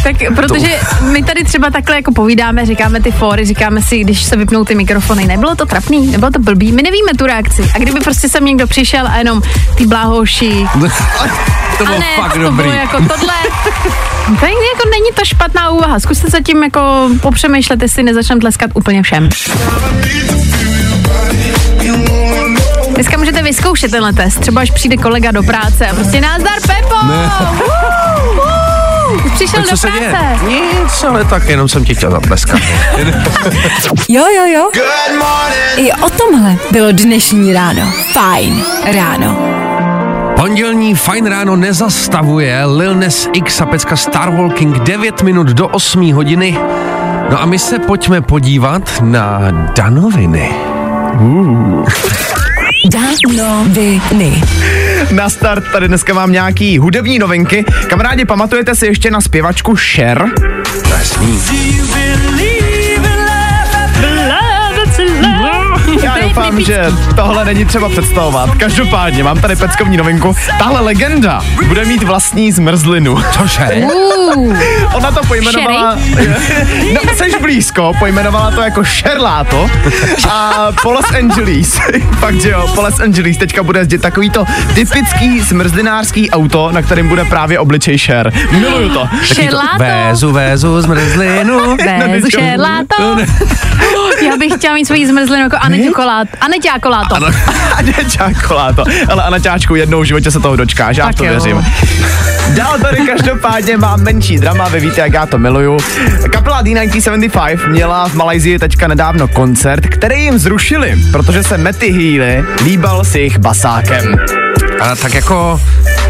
[0.02, 0.80] Tak protože
[1.12, 4.74] my tady třeba takhle jako povídáme, říkáme ty fóry, říkáme si, když se vypnou ty
[4.74, 7.70] mikrofony, nebylo to trapný, nebylo to blbý, my nevíme tu reakci.
[7.74, 9.42] A kdyby prostě sem někdo přišel a jenom
[9.74, 10.66] ty bláhoši,
[11.78, 12.62] to a bylo ne, fakt to dobrý.
[12.62, 13.34] bylo jako tohle.
[13.64, 13.90] Tak
[14.80, 16.00] jako není to špatná úvaha.
[16.00, 19.28] Zkuste se tím jako popřemýšlet, jestli nezačneme tleskat úplně všem.
[23.40, 27.06] Můžete vyzkoušet tenhle test, třeba až přijde kolega do práce a prostě názdar Pepo!
[27.06, 27.30] Ne.
[29.34, 30.44] Přišel Tak do práce.
[30.48, 32.60] Nic, ale tak jenom jsem ti chtěl zatleskat.
[34.08, 34.70] Jo, jo, jo.
[35.76, 37.92] I o tomhle bylo dnešní ráno.
[38.12, 39.36] Fajn ráno.
[40.36, 46.58] Pondělní fajn ráno nezastavuje Lil Nas X a pecka Starwalking 9 minut do 8 hodiny.
[47.30, 49.38] No a my se pojďme podívat na
[49.76, 50.50] danoviny.
[52.88, 54.42] Danoviny.
[55.10, 57.64] Na start tady dneska mám nějaký hudební novinky.
[57.86, 60.24] Kamarádi, pamatujete si ještě na zpěvačku Cher?
[60.90, 61.42] Jasný.
[66.02, 66.84] Já doufám, že
[67.16, 68.50] tohle není třeba představovat.
[68.54, 70.36] Každopádně mám tady peckovní novinku.
[70.58, 73.16] Tahle legenda bude mít vlastní zmrzlinu.
[73.32, 73.82] Cože?
[74.36, 74.56] Uh,
[74.94, 75.98] Ona to pojmenovala...
[76.94, 79.70] no, seš blízko, pojmenovala to jako Šerláto
[80.28, 81.80] a po Los Angeles,
[82.20, 87.08] fakt že jo, po Los Angeles teďka bude jezdit takovýto typický zmrzlinářský auto, na kterém
[87.08, 88.32] bude právě obličej Šer.
[88.50, 89.08] Miluju to.
[89.22, 89.78] šerláto.
[89.78, 91.76] Vézu, vézu, zmrzlinu.
[92.08, 93.16] Bézu šerláto.
[94.22, 96.28] Já bych chtěla mít svoji zmrzlinu jako Aneťu Kolát.
[96.40, 97.16] Aneťa Koláto.
[97.76, 98.84] Aneťákoláto.
[99.08, 101.30] Ale Anaťáčku, jednou v životě se toho dočkáš, já to jo.
[101.30, 101.64] věřím.
[102.48, 105.78] Dál tady každopádně mám menší drama, vy víte, jak já to miluju.
[106.32, 112.44] Kapela D1975 měla v Malajzii teďka nedávno koncert, který jim zrušili, protože se Matty Healy
[112.64, 114.16] líbal s jejich basákem.
[114.80, 115.60] A tak jako,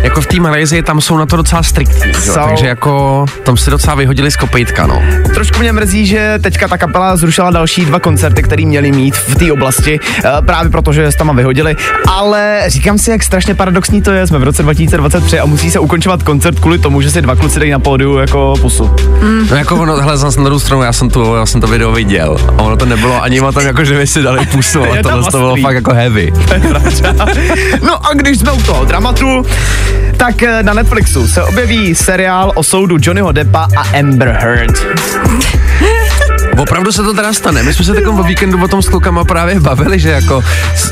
[0.02, 2.14] jako v té Malajzii tam jsou na to docela striktní?
[2.14, 2.34] Jsou.
[2.34, 5.02] takže jako tam si docela vyhodili z kopejtka, no.
[5.34, 9.34] Trošku mě mrzí, že teďka ta kapela zrušila další dva koncerty, které měli mít v
[9.34, 11.76] té oblasti, eh, právě protože je s tam vyhodili,
[12.08, 15.78] ale říkám si, jak strašně paradoxní to je, jsme v roce 2023 a musí se
[15.78, 18.90] ukončovat koncert kvůli tomu, že si dva kluci dají na pódiu jako pusu.
[19.50, 21.92] No jako ono, hele, zase na druhou stranu, já jsem, tu, já jsem to video
[21.92, 25.02] viděl a ono to nebylo ani o tom, jako že by si dali pusu, ale
[25.02, 26.32] tohle to bylo fakt jako heavy.
[27.82, 29.42] No a když jsme u toho dramatu,
[30.16, 34.86] tak eh, na Netflixu se objeví seriál o soudu Johnnyho Deppa a Amber Heard.
[36.60, 37.62] Opravdu se to teda stane.
[37.62, 40.42] My jsme se takovým o víkendu o tom s klukama právě bavili, že jako,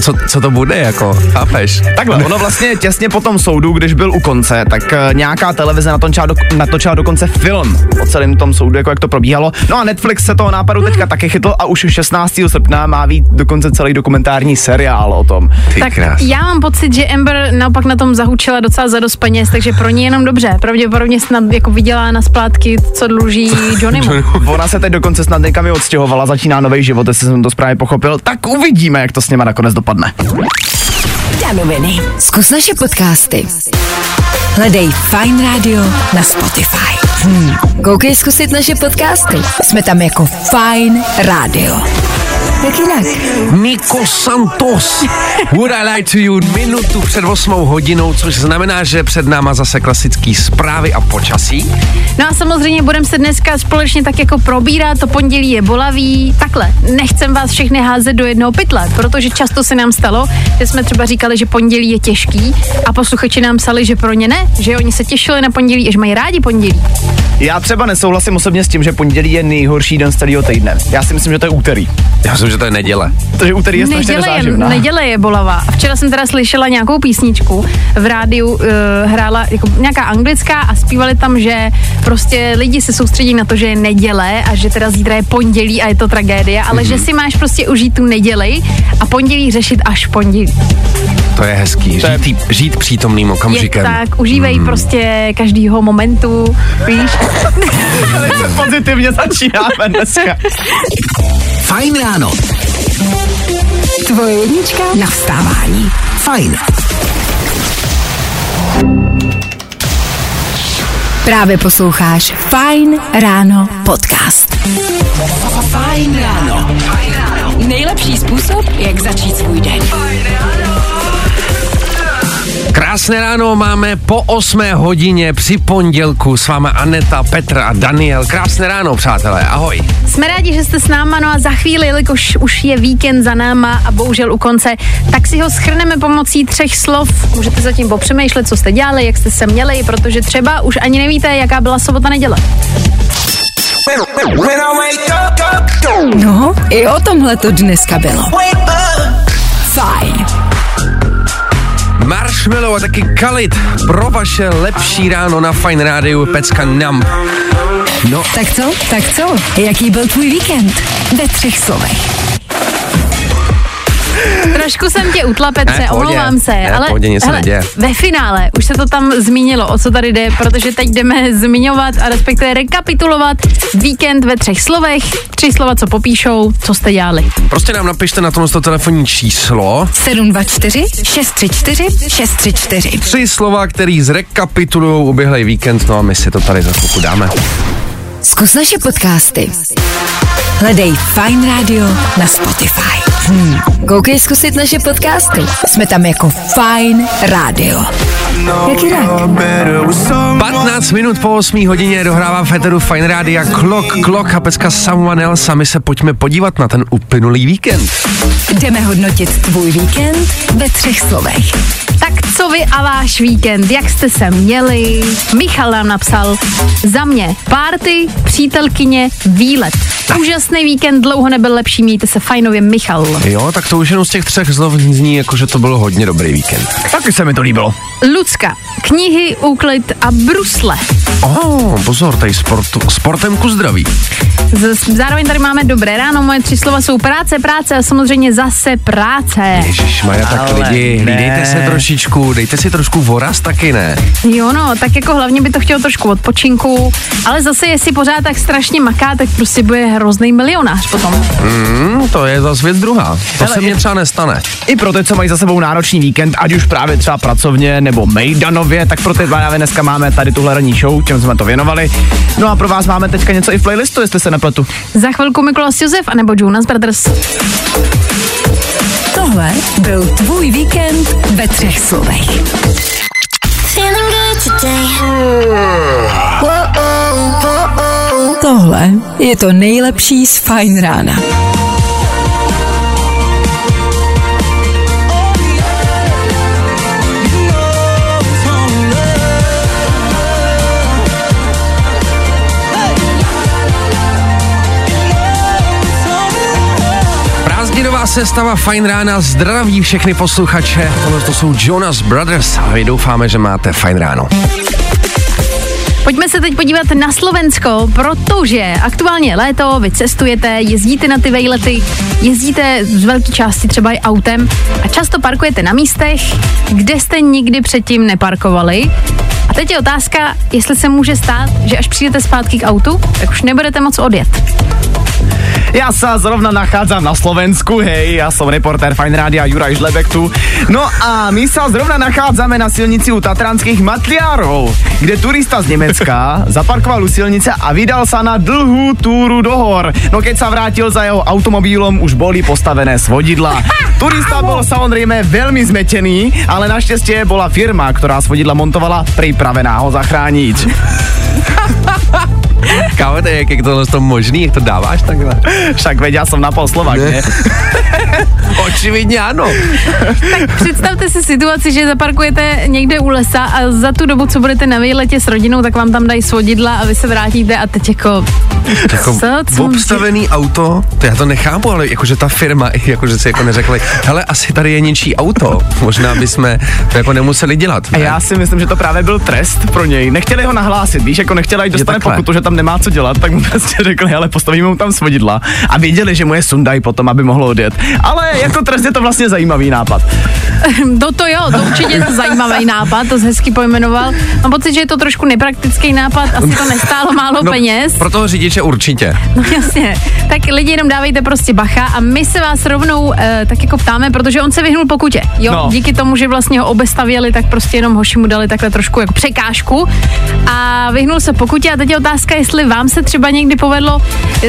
[0.02, 1.83] co, co to bude, jako, chápeš?
[1.96, 5.90] Takhle, ono vlastně těsně po tom soudu, když byl u konce, tak eh, nějaká televize
[5.90, 9.52] natočila, do, natočila dokonce film o celém tom soudu, jako jak to probíhalo.
[9.70, 12.40] No a Netflix se toho nápadu teďka taky chytl a už 16.
[12.46, 15.50] srpna má být dokonce celý dokumentární seriál o tom.
[15.74, 16.20] Ty Tak krás.
[16.20, 19.88] já mám pocit, že Amber naopak na tom zahučila docela za dost peněz, takže pro
[19.88, 20.57] ní jenom dobře.
[20.61, 23.50] Pravděpodobně snad jako vydělá na splátky, co dluží
[23.81, 24.12] Johnnymu.
[24.46, 27.77] Ona se teď dokonce snad někam i odstěhovala, začíná nový život, jestli jsem to správně
[27.77, 28.18] pochopil.
[28.18, 30.12] Tak uvidíme, jak to s něma nakonec dopadne.
[31.40, 32.01] Danoviny.
[32.18, 33.47] Zkus naše podcasty.
[34.55, 35.83] Hledej Fine Radio
[36.14, 37.07] na Spotify.
[37.23, 37.55] Hmm.
[37.85, 39.37] Koukej zkusit naše podcasty.
[39.62, 41.81] Jsme tam jako Fine Radio.
[42.64, 43.05] Jak jinak?
[43.53, 45.05] Nico Santos.
[45.53, 49.81] Would I lie to you minutu před 8 hodinou, což znamená, že před náma zase
[49.81, 51.73] klasický zprávy a počasí.
[52.18, 56.35] No a samozřejmě budeme se dneska společně tak jako probírat, to pondělí je bolavý.
[56.38, 60.27] Takhle, nechcem vás všechny házet do jednoho pytle, protože často se nám stalo,
[60.59, 62.55] že jsme třeba říkali, že pondělí je těžký
[62.87, 65.92] a posluchači nám psali, že pro ně ne, že oni se těšili na pondělí a
[65.92, 66.83] že mají rádi pondělí.
[67.40, 70.79] Já třeba nesouhlasím osobně s tím, že pondělí je nejhorší den z celého týdne.
[70.90, 71.88] Já si myslím, že to je úterý.
[72.25, 73.12] Já myslím, že to je neděle.
[73.38, 75.61] Takže úterý je strašně Neděle je, neděle je bolavá.
[75.72, 78.61] Včera jsem teda slyšela nějakou písničku v rádiu, uh,
[79.06, 81.70] hrála jako nějaká anglická a zpívali tam, že
[82.04, 85.82] prostě lidi se soustředí na to, že je neděle a že teda zítra je pondělí
[85.82, 86.88] a je to tragédie, ale Mhm.
[86.88, 88.61] že si máš prostě užít tu neděli
[89.00, 90.54] a pondělí řešit až v pondělí.
[91.37, 91.92] To je hezký.
[92.00, 93.84] Žít, tý, žít přítomným Je okamžikem.
[93.84, 94.64] tak, užívej Hmm.
[94.66, 96.56] prostě každýho momentu,
[96.87, 97.11] víš?
[98.12, 100.37] Velice pozitivně začínáme dneska.
[101.68, 102.33] Fajn ráno.
[104.07, 105.90] Tvoje jednička na vstávání.
[106.16, 106.57] Fajn.
[111.24, 114.54] Právě posloucháš Fine Ráno podcast.
[115.70, 116.76] Fajn ráno.
[117.57, 119.81] Nejlepší způsob, jak začít svůj den.
[122.79, 128.27] Krásné ráno máme po 8 hodině při pondělku s váma Aneta, Petr a Daniel.
[128.27, 129.81] Krásné ráno, přátelé, ahoj.
[130.07, 133.35] Jsme rádi, že jste s náma, no a za chvíli, jelikož už je víkend za
[133.35, 134.75] náma a bohužel u konce,
[135.11, 137.35] tak si ho schrneme pomocí třech slov.
[137.35, 141.37] Můžete zatím popřemýšlet, co jste dělali, jak jste se měli, protože třeba už ani nevíte,
[141.37, 142.37] jaká byla sobota neděle.
[146.14, 148.25] No, i o tomhle to dneska bylo.
[149.62, 150.47] Fajn.
[152.09, 153.55] Marshmallow a taky Kalit
[153.87, 157.05] pro vaše lepší ráno na Fine Rádiu Pecka Numb.
[158.11, 158.62] No, Tak co?
[158.90, 159.37] Tak co?
[159.61, 160.83] Jaký byl tvůj víkend?
[161.18, 162.29] Ve třech slovech.
[164.54, 167.62] Trošku jsem tě utla, Petře, Ne, omlouvám se, Ne, ale pohodě, nic neděje.
[167.76, 171.94] ve finále už se to tam zmínilo, o co tady jde, protože teď jdeme zmiňovat
[172.02, 173.37] a respektive rekapitulovat
[173.74, 175.02] víkend ve třech slovech,
[175.37, 177.24] tři slova, co popíšou, co jste dělali.
[177.50, 182.98] prostě nám napište na tomhle telefonní číslo 724 634 634.
[182.98, 187.28] tři slova, který zrekapitulují uběhlej víkend, no a my si to tady za chvilku dáme.
[188.22, 189.50] Zkus naše podcasty.
[190.59, 191.87] Hledej Fine Radio
[192.18, 193.08] na Spotify.
[193.29, 193.59] Hmm.
[193.88, 195.41] Koukej zkusit naše podcasty.
[195.67, 197.85] Jsme tam jako Fine Radio.
[198.69, 199.11] Jak jinak?
[200.38, 205.53] 15 minut po 8 hodině dohrává Feteru Fine Rádia Clock, Clock a pecka Someone Else
[205.53, 207.91] a my se pojďme podívat na ten uplynulý víkend.
[208.59, 211.53] Jdeme hodnotit tvůj víkend ve třech slovech.
[212.01, 215.05] Tak co vy a váš víkend, jak jste se měli?
[215.37, 216.37] Michal nám napsal,
[216.85, 219.75] za mě párty, přítelkyně, výlet.
[220.21, 223.17] Úžasný víkend, dlouho nebyl lepší, mějte se fajnově, Michal.
[223.24, 226.07] Jo, tak to už jenom z těch třech slov zní jako, že to bylo hodně
[226.07, 226.68] dobrý víkend.
[226.90, 227.74] Taky se mi to líbilo.
[228.14, 230.76] Lucka, knihy, úklid a brusle.
[231.22, 233.85] Oh, pozor, tady sportu, sportem ku zdraví.
[234.52, 238.76] Z, zároveň tady máme dobré ráno, moje tři slova jsou práce, práce a samozřejmě zase
[238.76, 239.40] práce.
[239.66, 241.04] Ježíš Maja, tak Ale lidi, ne.
[241.04, 243.96] hlídejte se trošičku, dejte si trošku voraz taky, ne?
[244.28, 246.92] Jo no, tak jako hlavně by to chtělo trošku odpočinku,
[247.26, 251.14] ale zase jestli pořád tak strašně maká, tak prostě bude hrozný milionář potom.
[251.40, 252.97] Hmm, to je zase věc druhá.
[253.04, 254.42] To Hele, se mně třeba nestane.
[254.66, 258.06] I pro ty, co mají za sebou náročný víkend, ať už právě třeba pracovně nebo
[258.06, 261.90] mejdanově, tak pro ty právě dneska máme tady tuhle ranní show, čem jsme to věnovali.
[262.38, 264.66] No a pro vás máme teďka něco i v playlistu, jestli se nepletu.
[264.94, 267.08] Za chvilku Mikulas Josef anebo Jonas Brothers.
[269.14, 272.30] Tohle byl tvůj víkend ve třech slovech.
[273.74, 274.88] Feeling good today.
[278.40, 281.12] Tohle je to nejlepší z Fine rána.
[298.09, 300.92] Sestava Fine Rána zdraví všechny posluchače.
[301.05, 304.29] Tohle to jsou Jonas Brothers a my doufáme, že máte fajn ráno.
[306.05, 311.83] Pojďme se teď podívat na Slovensko, protože aktuálně léto, vy cestujete, jezdíte na ty vejlety,
[312.23, 314.49] jezdíte z velké části třeba i autem
[314.85, 316.21] a často parkujete na místech,
[316.68, 318.90] kde jste nikdy předtím neparkovali.
[319.49, 323.31] A teď je otázka, jestli se může stát, že až přijdete zpátky k autu, tak
[323.31, 324.29] už nebudete moc odjet.
[325.72, 330.33] Já se zrovna nachádzam na Slovensku, hej, já jsem reportér Fine Rádia Juraj Žlebek tu.
[330.68, 336.44] No a my se zrovna nachádzame na silnici u Tatranských Matliarov, kde turista z Německa
[336.46, 339.92] zaparkoval u silnice a vydal sa na dlhú túru do hor.
[340.12, 343.61] No keď sa vrátil za jeho automobilom, už boli postavené svodidla.
[344.03, 350.57] Turista bol samozrejme veľmi zmetený, ale naštěstí bola firma, ktorá svodidla montovala, pripravená ho zachrániť.
[352.97, 355.41] Kámo, to je, jak je tohle to možný, jak to dáváš takhle?
[355.75, 357.21] Však veď, já jsem na pol Slovak, ne?
[358.66, 359.49] Očividně ano.
[360.31, 364.66] Tak představte si situaci, že zaparkujete někde u lesa a za tu dobu, co budete
[364.66, 367.89] na výletě s rodinou, tak vám tam dají svodidla a vy se vrátíte a teď
[367.89, 368.25] jako...
[368.93, 369.21] Jako Co?
[369.57, 373.81] Co obstavený auto, to já to nechápu, ale jakože ta firma, jakože si jako neřekli,
[374.05, 376.49] hele, asi tady je něčí auto, možná bychom
[376.93, 377.85] to jako nemuseli dělat.
[377.93, 378.05] A Ne?
[378.05, 380.11] já si myslím, že to právě byl trest pro něj.
[380.11, 383.32] Nechtěli ho nahlásit, víš, jako nechtěli, ať dostane pokutu, že tam nemá co dělat, tak
[383.32, 387.09] mu prostě řekli, ale postavíme mu tam svodidla a věděli, že mu je sundaj potom,
[387.09, 387.74] aby mohlo odjet.
[388.00, 390.02] Ale jako trest je to vlastně zajímavý nápad.
[391.00, 394.12] To to jo, to určitě je to zajímavý nápad, to hezky pojmenoval.
[394.42, 397.94] Mám pocit, že je to trošku nepraktický nápad, asi to nestálo málo no, peněz.
[397.98, 399.16] Pro toho řidiče určitě.
[399.36, 399.94] No jasně.
[400.28, 404.11] Tak lidi jenom dávejte prostě bacha a my se vás rovnou e, tak jako ptáme,
[404.11, 405.22] protože on se vyhnul pokutě.
[405.38, 405.64] Jo, No.
[405.64, 405.70] no.
[405.70, 409.12] díky tomu, že vlastně ho obestavěli, tak prostě jenom hoši mu dali takhle trošku jako
[409.12, 409.88] překážku
[410.46, 413.99] a vyhnul se pokutě a teď je otázka, jestli vám se třeba někdy povedlo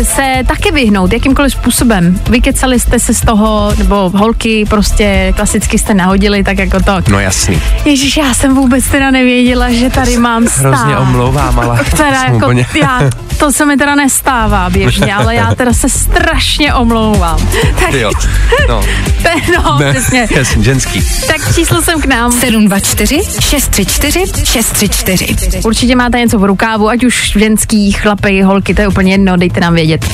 [0.04, 2.20] se taky vyhnout jakýmkoliv způsobem.
[2.30, 6.92] Vykecali jste se z toho, nebo holky prostě klasicky jste nahodili, tak jako to.
[7.10, 7.62] No jasný.
[7.86, 10.62] Ježíš, já jsem vůbec teda nevěděla, že tady mám stát.
[10.62, 13.02] Hrozně omlouvám, ale Teda jako, já,
[13.40, 17.48] to se mi teda nestává běžně, ale já teda se strašně omlouvám.
[17.80, 18.12] Tak, jo.
[18.70, 18.82] No,
[19.56, 20.28] no, ne, přesně.
[20.32, 21.04] jasný, ženský.
[21.28, 22.32] Tak číslo jsem k nám.
[22.32, 25.62] 724 634 634.
[25.64, 29.60] Určitě máte něco v rukávu, ať už ženský, chlapy, holky, to je úplně jedno, dejte
[29.60, 30.06] nám vědět.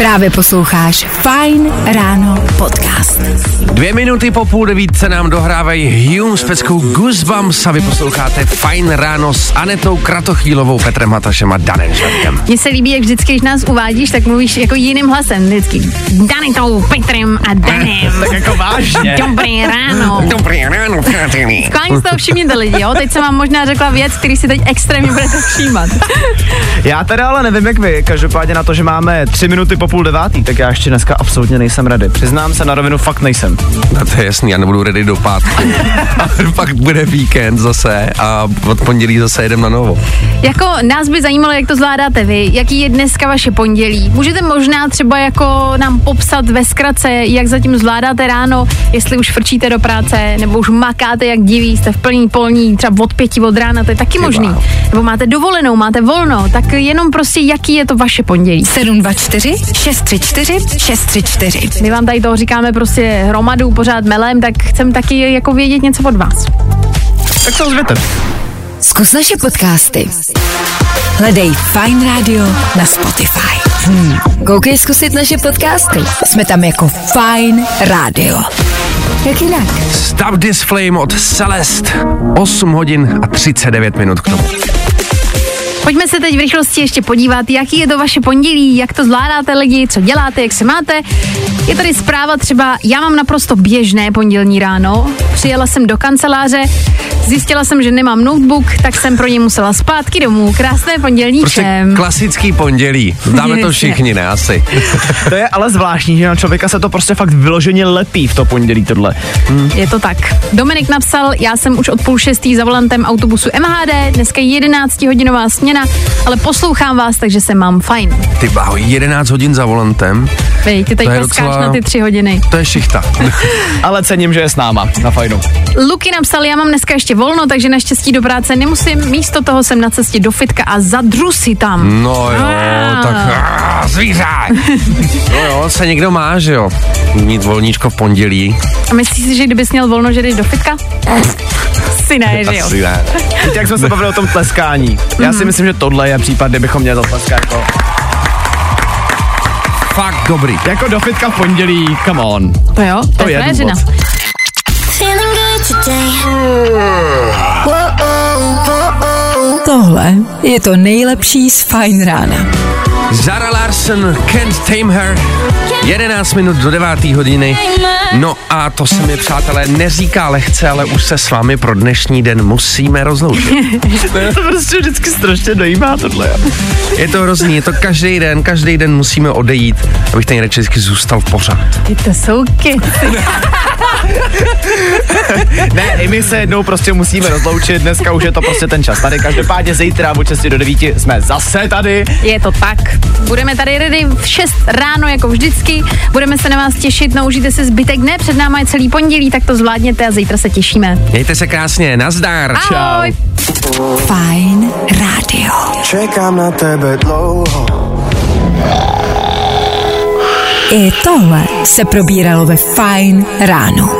[0.00, 3.20] Právě posloucháš Fine Ráno podcast.
[3.60, 8.46] Dvě minuty po půl devít se nám dohrávají Hume s peckou Goosebumps a vy posloucháte
[8.46, 12.42] Fajn ráno s Anetou Kratochvílovou, Petrem Hatašem a Danem Žadkem.
[12.46, 15.46] Mně se líbí, jak vždycky, když nás uvádíš, tak mluvíš jako jiným hlasem.
[15.46, 15.80] Vždycky
[16.10, 18.12] Danitou, Petrem a Danem.
[18.20, 19.16] Tak jako vážně.
[19.18, 20.22] Dobré ráno.
[20.28, 21.62] Dobrý ráno, přátelé.
[21.66, 22.94] Skválně z toho všimněte lidi, jo?
[22.94, 25.90] Teď jsem vám možná řekla věc, který si teď extrémně budete všímat.
[26.84, 30.02] Já teda ale nevím, jak vy, každopádně na to, že máme tři minuty po půl
[30.02, 32.08] devátý, tak já ještě dneska absolutně nejsem ready.
[32.08, 33.56] Přiznám se na rovinu, fakt nejsem.
[33.92, 35.62] No to je jasný, já nebudu ready do pátku.
[36.18, 39.98] A pak bude víkend zase a od pondělí zase jedem na novo.
[40.42, 44.08] Jako nás by zajímalo, jak to zvládáte vy, jaký je dneska vaše pondělí.
[44.08, 49.70] Můžete možná třeba jako nám popsat ve zkratce, jak zatím zvládáte ráno, jestli už frčíte
[49.70, 53.56] do práce, nebo už makáte jak diví, jste v plný polní, třeba od pěti od
[53.56, 54.54] rána, to je taky možný.
[54.90, 58.64] Nebo máte dovolenou, máte volno, tak jenom prostě, jaký je to vaše pondělí.
[58.64, 61.82] 724 634 634.
[61.82, 66.08] My vám tady toho říkáme prostě hromadu, pořád melem, tak chcem taky jako vědět něco
[66.08, 66.46] od vás.
[67.44, 67.94] Tak se ozvěte.
[68.80, 70.10] Zkus naše podcasty.
[71.16, 72.44] Hledej Fine Radio
[72.76, 73.70] na Spotify.
[73.84, 74.18] Hmm.
[74.46, 76.00] Koukej zkusit naše podcasty.
[76.26, 78.42] Jsme tam jako Fine Radio.
[79.24, 79.64] Jak jinak?
[79.92, 81.84] Stop This Flame od Celest.
[82.38, 84.44] 8 hodin a 39 minut k tomu.
[85.82, 89.54] Pojďme se teď v rychlosti ještě podívat, jaký je to vaše pondělí, jak to zvládáte
[89.58, 91.00] lidi, co děláte, jak se máte.
[91.66, 96.62] Je tady zpráva třeba, já mám naprosto běžné pondělní ráno, přijela jsem do kanceláře,
[97.26, 100.52] zjistila jsem, že nemám notebook, tak jsem pro ně musela zpátky domů.
[100.56, 101.96] Krásné pondělní Prostě všem.
[101.96, 103.16] klasický pondělí.
[103.36, 104.64] Dáme to všichni, ne asi.
[105.28, 108.44] To je ale zvláštní, že na člověka se to prostě fakt vyloženě lepí v to
[108.44, 109.14] pondělí tohle.
[109.74, 110.16] Je to tak.
[110.52, 115.02] Dominik napsal, já jsem už od půl šestý za volantem autobusu MHD, dneska je 11
[115.02, 115.69] hodinová směna,
[116.26, 118.16] ale poslouchám vás, takže se mám fajn.
[118.40, 120.28] Ty bláho, 11 hodin za volantem.
[120.64, 122.40] Vej, ty tady To je peskáš docela- na ty tři hodiny.
[122.50, 123.02] To je šichta.
[123.82, 125.40] Ale cením, že je s náma na fajnu.
[125.90, 129.80] Luky napsal, já mám dneska ještě volno, takže naštěstí do práce nemusím, místo toho jsem
[129.80, 132.02] na cestě do fitka a zadru si tam.
[132.02, 133.02] No jo, Ah.
[133.02, 133.14] tak
[133.84, 134.24] ah, zvíře.
[135.32, 136.70] No jo, se někdo má, že jo.
[137.14, 138.56] Mít volníčko v pondělí.
[138.90, 140.76] A myslíš si, že kdybys měl volno, že jdeš do fitka?
[142.06, 142.66] Si ne, že jo.
[142.66, 143.04] Asi ne.
[143.44, 144.98] Víte, jak jsme se bavili o tom tleskání.
[145.18, 147.64] Já si myslím, že tohle je případ, kde bychom měli zatleskat jako,
[149.94, 150.58] Fakt dobrý.
[150.68, 152.52] jako do fitka v pondělí, come on.
[152.52, 153.74] To jo, to, To je je frajeřina.
[159.64, 162.36] Tohle je to nejlepší z Fine Rána.
[163.12, 165.18] Zara Larson, Can't Tame Her.
[165.84, 167.04] 11 minut do 9.
[167.04, 167.58] hodiny.
[168.12, 172.22] No a to se mi, přátelé, neříká lehce, ale už se s vámi pro dnešní
[172.22, 173.80] den musíme rozloučit.
[174.34, 176.30] to prostě vždycky strašně dojímá tohle.
[176.96, 179.76] Je to hrozný, je to každý den, každý den musíme odejít,
[180.12, 181.86] abych ten radši vždycky zůstal pořád.
[181.86, 183.06] Ty to jsou keci.
[185.74, 189.00] ne, i my se jednou prostě musíme rozloučit, dneska už je to prostě ten čas
[189.00, 192.04] tady, každopádně zítra od 6 do 9 jsme zase tady.
[192.22, 192.78] Je to tak.
[193.26, 195.82] Budeme tady ready v 6 ráno jako vždycky,
[196.12, 199.30] budeme se na vás těšit, no užijte si zbytek dne, před náma je celý pondělí,
[199.30, 200.98] tak to zvládněte a zítra se těšíme.
[201.12, 202.56] Mějte se krásně, nazdar.
[202.70, 203.14] Ahoj.
[204.06, 205.52] Fajn rádio.
[205.82, 207.66] Čekám na tebe dlouho.
[210.72, 213.99] I tohle se probíralo ve Fajn ráno.